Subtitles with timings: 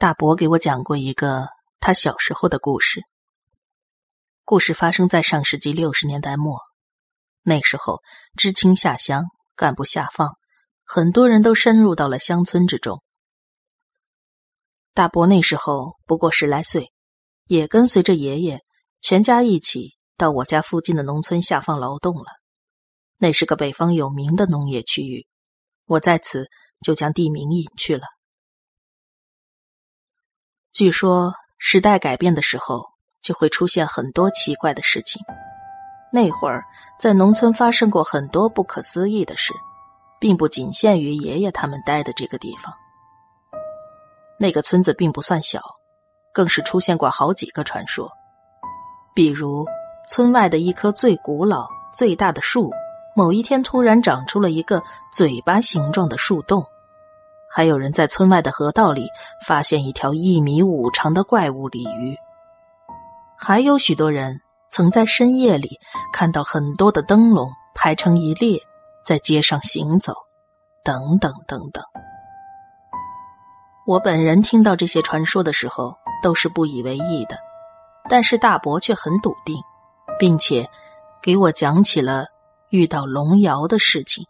[0.00, 3.02] 大伯给我讲过一个他小时候的故事。
[4.46, 6.58] 故事发生在上世纪六十年代末，
[7.42, 8.00] 那时候
[8.34, 9.24] 知青下乡，
[9.56, 10.38] 干部下放，
[10.86, 13.02] 很多人都深入到了乡村之中。
[14.94, 16.94] 大伯那时候不过十来岁，
[17.44, 18.62] 也跟随着爷爷
[19.02, 22.24] 全家一起到我家附近的农村下放劳动了。
[23.18, 25.26] 那是个北方有名的农业区域，
[25.84, 26.48] 我在此
[26.80, 28.06] 就将地名隐去了。
[30.72, 32.86] 据说时代改变的时候，
[33.20, 35.20] 就会出现很多奇怪的事情。
[36.12, 36.64] 那会儿
[36.98, 39.52] 在农村发生过很多不可思议的事，
[40.20, 42.72] 并不仅限于爷爷他们待的这个地方。
[44.38, 45.60] 那个村子并不算小，
[46.32, 48.10] 更是出现过好几个传说。
[49.12, 49.66] 比如，
[50.08, 52.72] 村外的一棵最古老、最大的树，
[53.16, 56.64] 某一天突然长出了一个嘴巴形状的树洞。
[57.52, 59.08] 还有人在村外的河道里
[59.44, 62.16] 发现一条一米五长的怪物鲤鱼，
[63.36, 65.78] 还有许多人曾在深夜里
[66.12, 68.60] 看到很多的灯笼排成一列
[69.04, 70.14] 在街上行走，
[70.84, 71.82] 等等等等。
[73.84, 77.36] 我本人听到这些传说的时候都是不以为意的，
[78.08, 79.56] 但是大伯却很笃定，
[80.20, 80.70] 并且
[81.20, 82.26] 给我讲起了
[82.68, 84.24] 遇到龙窑的事情。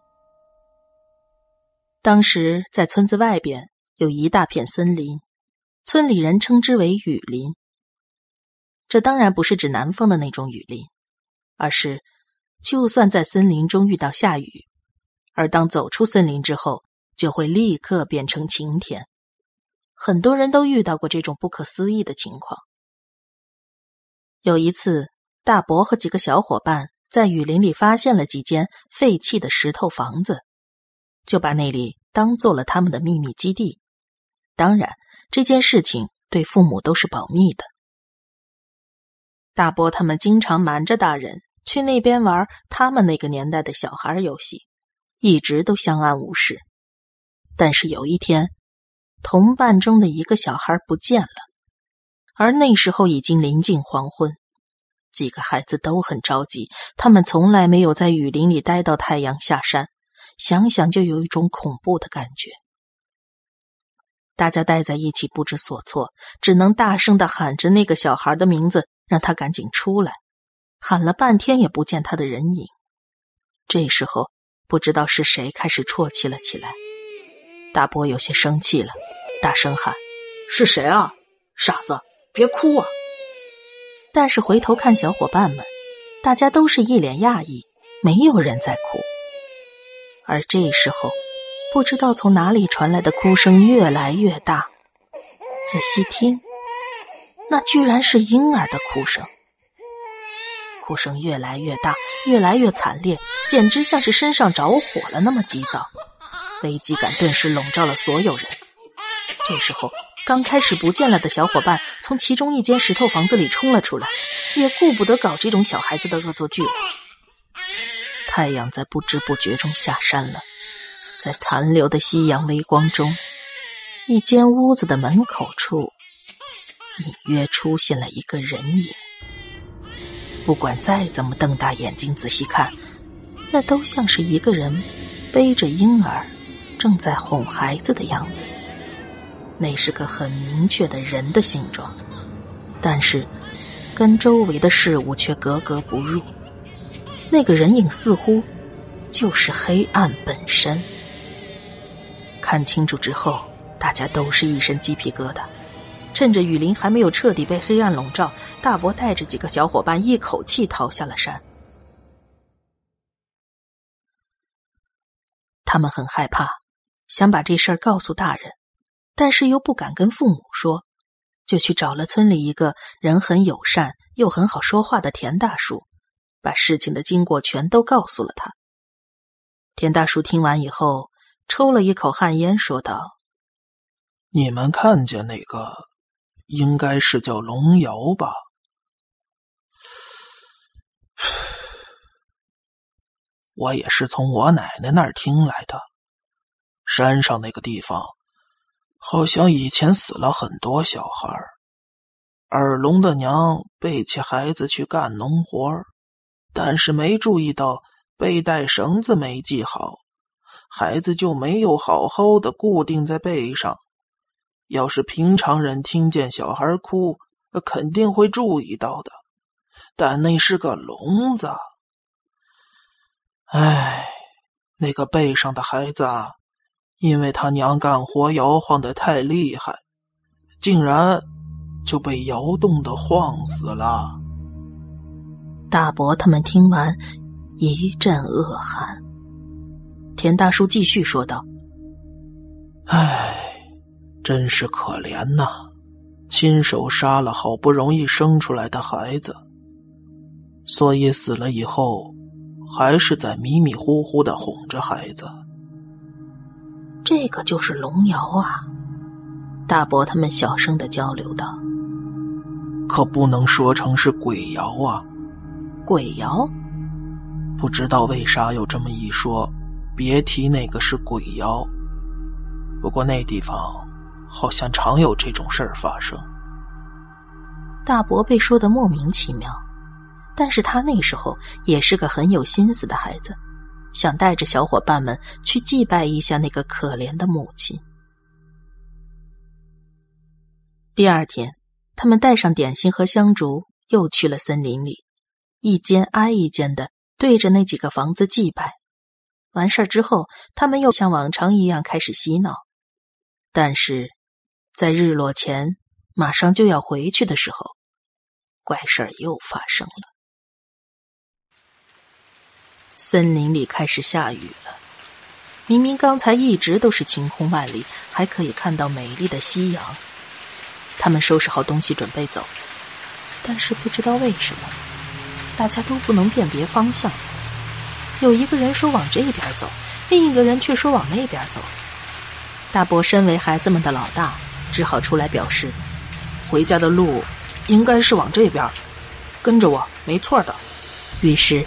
[2.02, 5.20] 当时在村子外边有一大片森林，
[5.84, 7.54] 村里人称之为雨林。
[8.88, 10.84] 这当然不是指南方的那种雨林，
[11.56, 12.02] 而是
[12.62, 14.64] 就算在森林中遇到下雨，
[15.34, 16.82] 而当走出森林之后，
[17.16, 19.06] 就会立刻变成晴天。
[19.92, 22.58] 很多人都遇到过这种不可思议的情况。
[24.40, 25.08] 有一次，
[25.44, 30.40] 大伯和几个小伙伴在雨林里发现了几间废弃的石头房子。
[31.24, 33.78] 就把那里当做了他们的秘密基地。
[34.56, 34.90] 当然，
[35.30, 37.64] 这件事情对父母都是保密的。
[39.54, 44.66] 大伯他们经常瞒着大人去那边玩他们那个年代的小孩游戏，
[45.20, 46.58] 一直都相安无事。
[47.56, 48.48] 但是有一天，
[49.22, 51.28] 同伴中的一个小孩不见了，
[52.34, 54.32] 而那时候已经临近黄昏，
[55.12, 56.68] 几个孩子都很着急。
[56.96, 59.88] 他们从来没有在雨林里待到太阳下山。
[60.40, 62.50] 想想就有一种恐怖的感觉。
[64.36, 70.12] 大家待在一起不知所措，只能大声的喊着那个小孩的名字，让他赶紧出来。
[70.80, 72.66] 喊了半天也不见他的人影。
[73.68, 74.30] 这时候，
[74.66, 76.72] 不知道是谁开始啜泣了起来。
[77.74, 78.94] 大伯有些生气了，
[79.42, 79.94] 大声喊
[80.50, 81.12] ：“是谁啊？
[81.54, 82.00] 傻子，
[82.32, 82.86] 别哭啊！”
[84.14, 85.62] 但是回头看小伙伴们，
[86.22, 87.66] 大家都是一脸讶异，
[88.02, 88.98] 没有人在哭。
[90.26, 91.10] 而这时候，
[91.72, 94.68] 不知道从哪里传来的哭声越来越大。
[95.70, 96.40] 仔细听，
[97.50, 99.24] 那居然是婴儿的哭声。
[100.82, 101.94] 哭声越来越大，
[102.26, 104.80] 越来越惨烈，简直像是身上着火
[105.10, 105.86] 了那么急躁。
[106.62, 108.46] 危机感顿时笼罩了所有人。
[109.46, 109.90] 这时候，
[110.26, 114.08] 刚开始不见了的小伙伴从其中一间石头房子里冲了出来，
[114.56, 116.70] 也顾不得搞这种小孩子的恶作剧了。
[118.32, 120.38] 太阳在不知不觉中下山了，
[121.18, 123.12] 在残留的夕阳微光中，
[124.06, 125.92] 一间屋子的门口处，
[127.04, 128.86] 隐约出现了一个人影。
[130.46, 132.72] 不管再怎么瞪大眼睛仔细看，
[133.50, 134.80] 那都像是一个人
[135.32, 136.24] 背着婴儿，
[136.78, 138.44] 正在哄孩子的样子。
[139.58, 141.94] 那是个很明确的人的形状，
[142.80, 143.26] 但是
[143.92, 146.22] 跟周围的事物却格格不入。
[147.30, 148.42] 那个人影似乎
[149.10, 150.82] 就是黑暗本身。
[152.40, 153.40] 看清楚之后，
[153.78, 155.44] 大家都是一身鸡皮疙瘩。
[156.12, 161.40] 趁着雨林还没有彻底被黑暗笼罩，大伯带着几个小伙伴一口气逃下了山。
[165.64, 166.48] 他们很害怕，
[167.06, 168.50] 想把这事儿告诉大人，
[169.14, 170.84] 但是又不敢跟父母说，
[171.46, 175.86] 就去找了村里一个人很友善又很好说话的田大叔。
[176.40, 178.54] 把事情的经过全都告诉了他。
[179.76, 181.10] 田大叔听完以后，
[181.48, 183.16] 抽了一口旱烟，说道
[184.30, 185.72] ：“你们看见那个，
[186.46, 188.32] 应该是叫龙瑶吧？
[193.54, 195.80] 我也是从我奶奶那儿听来的。
[196.86, 198.04] 山上那个地方，
[198.98, 201.38] 好像以前死了很多小孩
[202.50, 205.84] 耳聋的娘背起孩子去干农活
[206.52, 207.82] 但是没注意到
[208.16, 209.98] 背带绳子没系好，
[210.68, 213.78] 孩子就没有好好的固定在背上，
[214.68, 217.18] 要是平常人听见小孩哭，
[217.64, 219.10] 肯定会注意到的。
[219.96, 221.50] 但那是个聋子。
[223.46, 224.06] 唉，
[224.76, 226.08] 那个背上的孩子，
[226.98, 229.80] 因为他娘干活摇晃的太厉害，
[230.60, 231.20] 竟然
[231.84, 234.19] 就被摇动的晃死了。
[235.70, 236.94] 大伯他们听完，
[237.56, 239.02] 一阵恶寒。
[240.16, 241.42] 田大叔继续说道
[242.86, 243.34] ：“唉，
[244.22, 245.46] 真是可怜呐！
[246.28, 249.34] 亲手杀了好不容易生出来的孩子，
[250.66, 252.14] 所以死了以后。”
[252.72, 255.26] 还是在迷迷糊糊的哄着孩子。
[257.02, 258.64] 这个就是龙瑶啊！
[259.66, 261.58] 大伯他们小声的交流道
[262.88, 265.02] ：“可不能说成是鬼窑啊！
[265.90, 266.48] 鬼窑，
[267.58, 269.52] 不知道为啥有这么一说。
[269.96, 271.66] 别提那个是鬼窑。
[272.80, 273.58] 不过那地方
[274.28, 276.16] 好像常有这种事儿发生。”
[277.84, 279.50] 大伯被说的莫名其妙。
[280.36, 283.34] 但是他那时候也是个很有心思的孩子，
[283.92, 287.76] 想带着小伙伴们去祭拜一下那个可怜的母亲。
[290.94, 291.52] 第二天，
[291.96, 295.04] 他们带上点心和香烛，又去了森林里，
[295.60, 298.74] 一间挨一间的对着那几个房子祭拜。
[299.52, 302.54] 完事儿之后，他们又像往常一样开始嬉闹。
[303.52, 304.08] 但是，
[304.72, 305.76] 在日落前
[306.14, 307.76] 马上就要回去的时候，
[308.62, 310.14] 怪事儿又发生了。
[312.96, 314.76] 森林里开始下雨了。
[315.66, 319.96] 明明刚才一直都是晴空万里，还可以看到美丽的夕阳。
[320.98, 322.44] 他们收拾好东西准备走，
[323.42, 324.68] 但是不知道为什么，
[325.60, 327.12] 大家都不能辨别方向。
[328.20, 329.68] 有一个人说往这边走，
[330.08, 331.60] 另一个人却说往那边走。
[332.72, 334.32] 大伯身为孩子们的老大，
[334.72, 335.70] 只好出来表示：
[336.48, 337.22] 回家的路
[337.66, 338.66] 应该是往这边，
[339.42, 340.54] 跟着我，没错的。
[341.20, 341.62] 于是。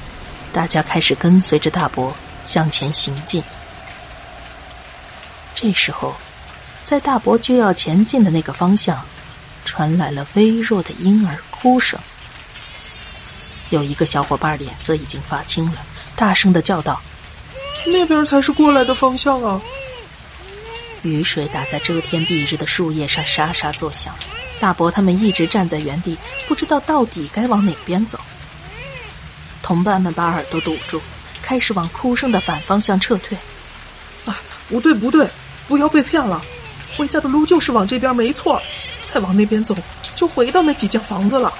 [0.52, 3.44] 大家开始跟随着大伯向前行进。
[5.54, 6.16] 这时候，
[6.84, 9.04] 在大伯就要前进的那个方向，
[9.66, 12.00] 传来了微弱的婴儿哭声。
[13.74, 15.82] 有一个小伙伴脸色已经发青了，
[16.16, 17.02] 大声的叫道
[17.88, 19.60] ：“那边才是过来的方向啊！”
[21.02, 24.14] 雨水打在遮天蔽日的树叶上，沙沙作响。
[24.60, 26.16] 大伯他们一直站在原地，
[26.48, 28.20] 不知道到底该往哪边走。
[29.64, 31.02] 同伴们把耳朵堵住，
[31.42, 33.36] 开始往哭声的反方向撤退。
[34.24, 35.28] 啊，不对不对，
[35.68, 36.40] 不要被骗了！
[36.96, 38.62] 回家的路就是往这边，没错。
[39.08, 39.76] 再往那边走，
[40.16, 41.52] 就回到那几间房子了。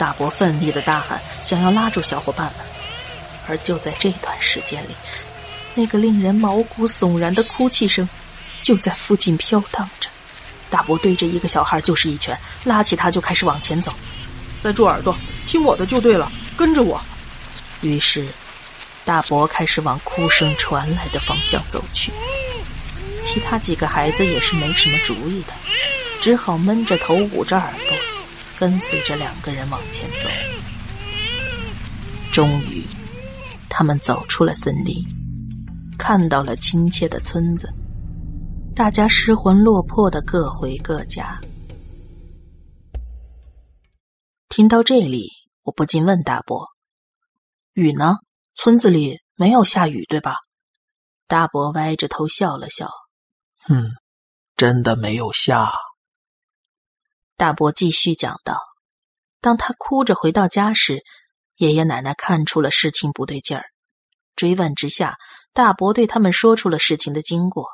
[0.00, 2.64] 大伯奋力的大喊，想要拉住小伙伴们。
[3.46, 4.96] 而就在这段时间里，
[5.74, 8.08] 那个令人毛骨悚然的哭泣声
[8.62, 10.08] 就在附近飘荡着。
[10.70, 13.92] 大伯对着一个小孩就是一拳，拉起他就开始往前走。
[14.54, 15.14] 塞住耳朵，
[15.46, 16.98] 听我的就对了，跟着我。
[17.82, 18.26] 于是，
[19.04, 22.10] 大伯开始往哭声传来的方向走去。
[23.20, 25.52] 其他几个孩子也是没什么主意的，
[26.22, 27.96] 只好闷着头捂着耳朵，
[28.60, 30.28] 跟随着两个人往前走。
[32.30, 32.86] 终于，
[33.70, 35.02] 他们走出了森林，
[35.98, 37.72] 看到了亲切的村子。
[38.76, 41.40] 大家失魂落魄的各回各家。
[44.50, 45.30] 听到这里，
[45.62, 46.68] 我不禁问大伯。
[47.72, 48.16] 雨呢？
[48.56, 50.34] 村子里没有下雨，对吧？
[51.26, 52.90] 大伯歪着头笑了笑，
[53.70, 53.90] 嗯，
[54.54, 55.72] 真的没有下。
[57.40, 58.60] 大伯继续讲道
[59.40, 61.02] ：“当他哭着回到家时，
[61.56, 63.64] 爷爷奶奶看出了事情不对劲儿，
[64.36, 65.16] 追问之下，
[65.54, 67.66] 大伯对他们说出了事情的经过，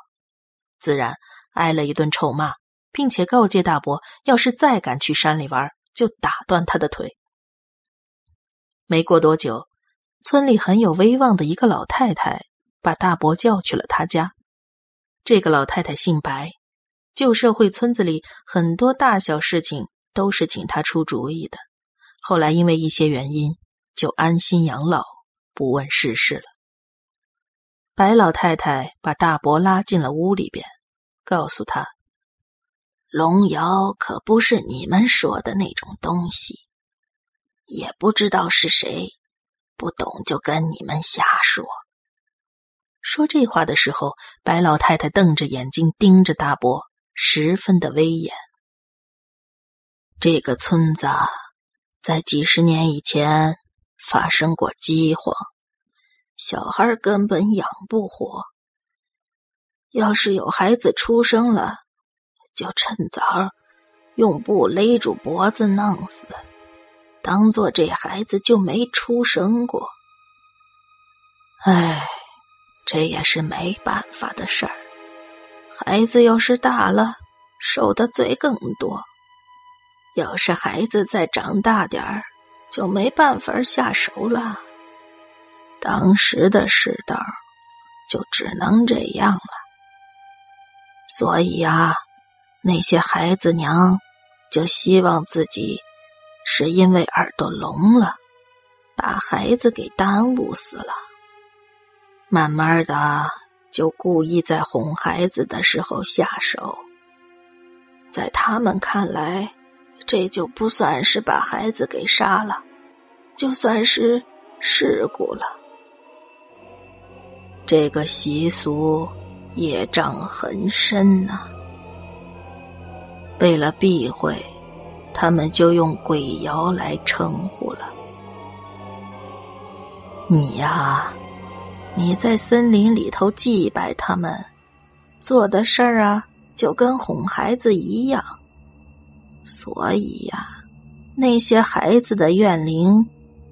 [0.79, 1.15] 自然
[1.51, 2.53] 挨了一顿臭骂，
[2.93, 7.17] 并且告诫大伯，要是再敢去山里玩，就打断他的腿。
[8.85, 9.67] 没过多久。
[10.23, 12.39] 村里很有威望的一个老太太，
[12.81, 14.31] 把大伯叫去了他家。
[15.25, 16.51] 这个老太太姓白，
[17.17, 21.57] 旧社会村子里很多大小事情都是请他出主意的。
[22.21, 23.55] 后来因为一些原因，
[23.95, 25.01] 就安心养老，
[25.55, 26.43] 不问世事了。
[27.95, 30.63] 白老太太把大伯拉进了屋里边，
[31.23, 31.87] 告诉他
[33.09, 36.59] ：“龙瑶可不是你们说的那种东西，
[37.65, 39.09] 也不知道是谁。”
[39.75, 41.65] 不懂就跟你们瞎说。
[43.01, 46.83] 说这话的时候，白老太太瞪着眼睛盯着大伯，
[47.19, 48.31] 十分的威严。
[50.19, 51.07] 这个村子
[51.99, 53.57] 在几十年以前
[54.07, 55.33] 发生过饥荒，
[56.35, 58.43] 小孩根本养不活。
[59.89, 61.77] 要是有孩子出生了，
[62.53, 63.49] 就趁早
[64.13, 66.27] 用布勒住脖子弄死，
[67.23, 69.89] 当做这孩子就没出生过。
[71.65, 72.07] 唉，
[72.85, 74.86] 这也是没办法的事儿。
[75.85, 77.13] 孩子要是大了，
[77.59, 78.99] 受的罪更多；
[80.15, 82.23] 要是孩子再长大点儿，
[82.71, 84.59] 就没办法下手了。
[85.79, 87.15] 当时的世道，
[88.09, 89.39] 就只能这样了。
[91.07, 91.93] 所以啊，
[92.63, 93.99] 那些孩子娘
[94.51, 95.79] 就希望自己
[96.43, 98.15] 是因为耳朵聋了，
[98.95, 100.93] 把孩子给耽误死了。
[102.29, 103.29] 慢慢的，
[103.77, 106.75] 就故意在哄孩子的时候下手。
[108.09, 109.47] 在他们看来，
[110.03, 112.57] 这就不算是把孩子给杀了，
[113.35, 114.19] 就算是
[114.59, 115.55] 事故了。
[117.67, 119.07] 这个习俗
[119.53, 121.47] 业障很深呐。
[123.39, 124.43] 为了避讳，
[125.13, 127.93] 他们就用鬼谣来称呼了。
[130.27, 131.13] 你呀。
[131.97, 134.31] 你在森林里头祭拜他们，
[135.19, 136.23] 做的事儿啊，
[136.55, 138.23] 就跟哄孩子一样。
[139.43, 140.47] 所以呀，
[141.15, 143.03] 那些孩子的怨灵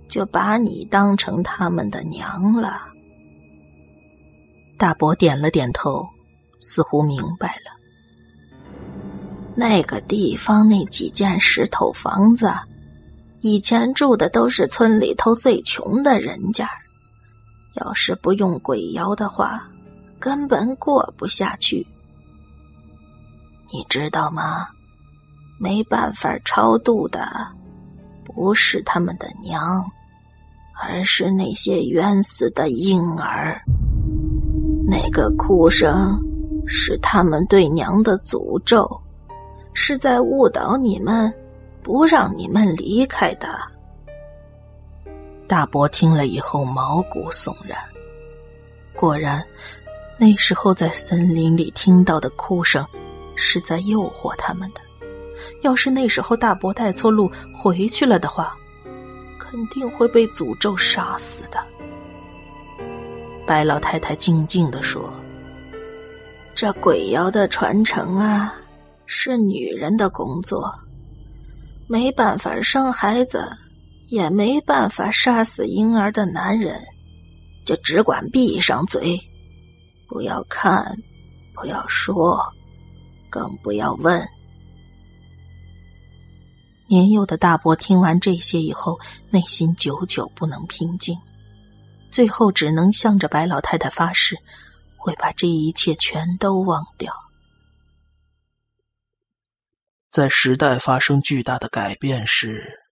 [0.07, 2.81] 就把你当成他们的娘了。
[4.77, 6.07] 大伯点了点头，
[6.59, 7.71] 似乎明白了。
[9.55, 12.53] 那个地方那几间石头房子，
[13.41, 16.69] 以前住的都是村里头最穷的人家。
[17.75, 19.67] 要是不用鬼妖的话，
[20.19, 21.85] 根本过不下去。
[23.71, 24.67] 你知道吗？
[25.59, 27.27] 没办法超度的，
[28.23, 29.83] 不是他们的娘，
[30.81, 33.61] 而是那些冤死的婴儿。
[34.87, 36.19] 那个哭声
[36.67, 38.85] 是他们对娘的诅咒，
[39.73, 41.33] 是在误导你们，
[41.81, 43.47] 不让你们离开的。
[45.47, 47.77] 大伯听了以后毛骨悚然。
[48.95, 49.45] 果然，
[50.17, 52.85] 那时候在森林里听到的哭声，
[53.35, 54.81] 是在诱惑他们的。
[55.61, 58.55] 要是那时候大伯带错路回去了的话，
[59.37, 61.63] 肯定会被诅咒杀死的。
[63.45, 65.13] 白老太太静静的说
[66.55, 68.55] ：“这鬼妖的传承啊，
[69.05, 70.73] 是女人的工作，
[71.87, 73.45] 没办法生孩子。”
[74.07, 76.79] 也没办法杀死婴儿的男人，
[77.65, 79.19] 就只管闭上嘴，
[80.07, 80.95] 不要看，
[81.53, 82.39] 不要说，
[83.29, 84.27] 更不要问。
[86.87, 88.99] 年幼的大伯听完这些以后，
[89.31, 91.17] 内心久久不能平静，
[92.11, 94.37] 最后只能向着白老太太发誓，
[94.95, 97.11] 会把这一切全都忘掉。
[100.11, 102.84] 在时代发生巨大的改变时。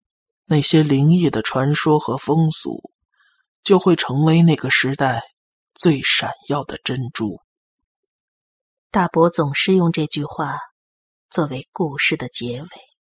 [0.52, 2.92] 那些灵异的传说和风俗，
[3.64, 5.22] 就会成为那个时代
[5.74, 7.40] 最闪耀的珍珠。
[8.90, 10.58] 大伯总是用这句话
[11.30, 12.91] 作为故事的结尾。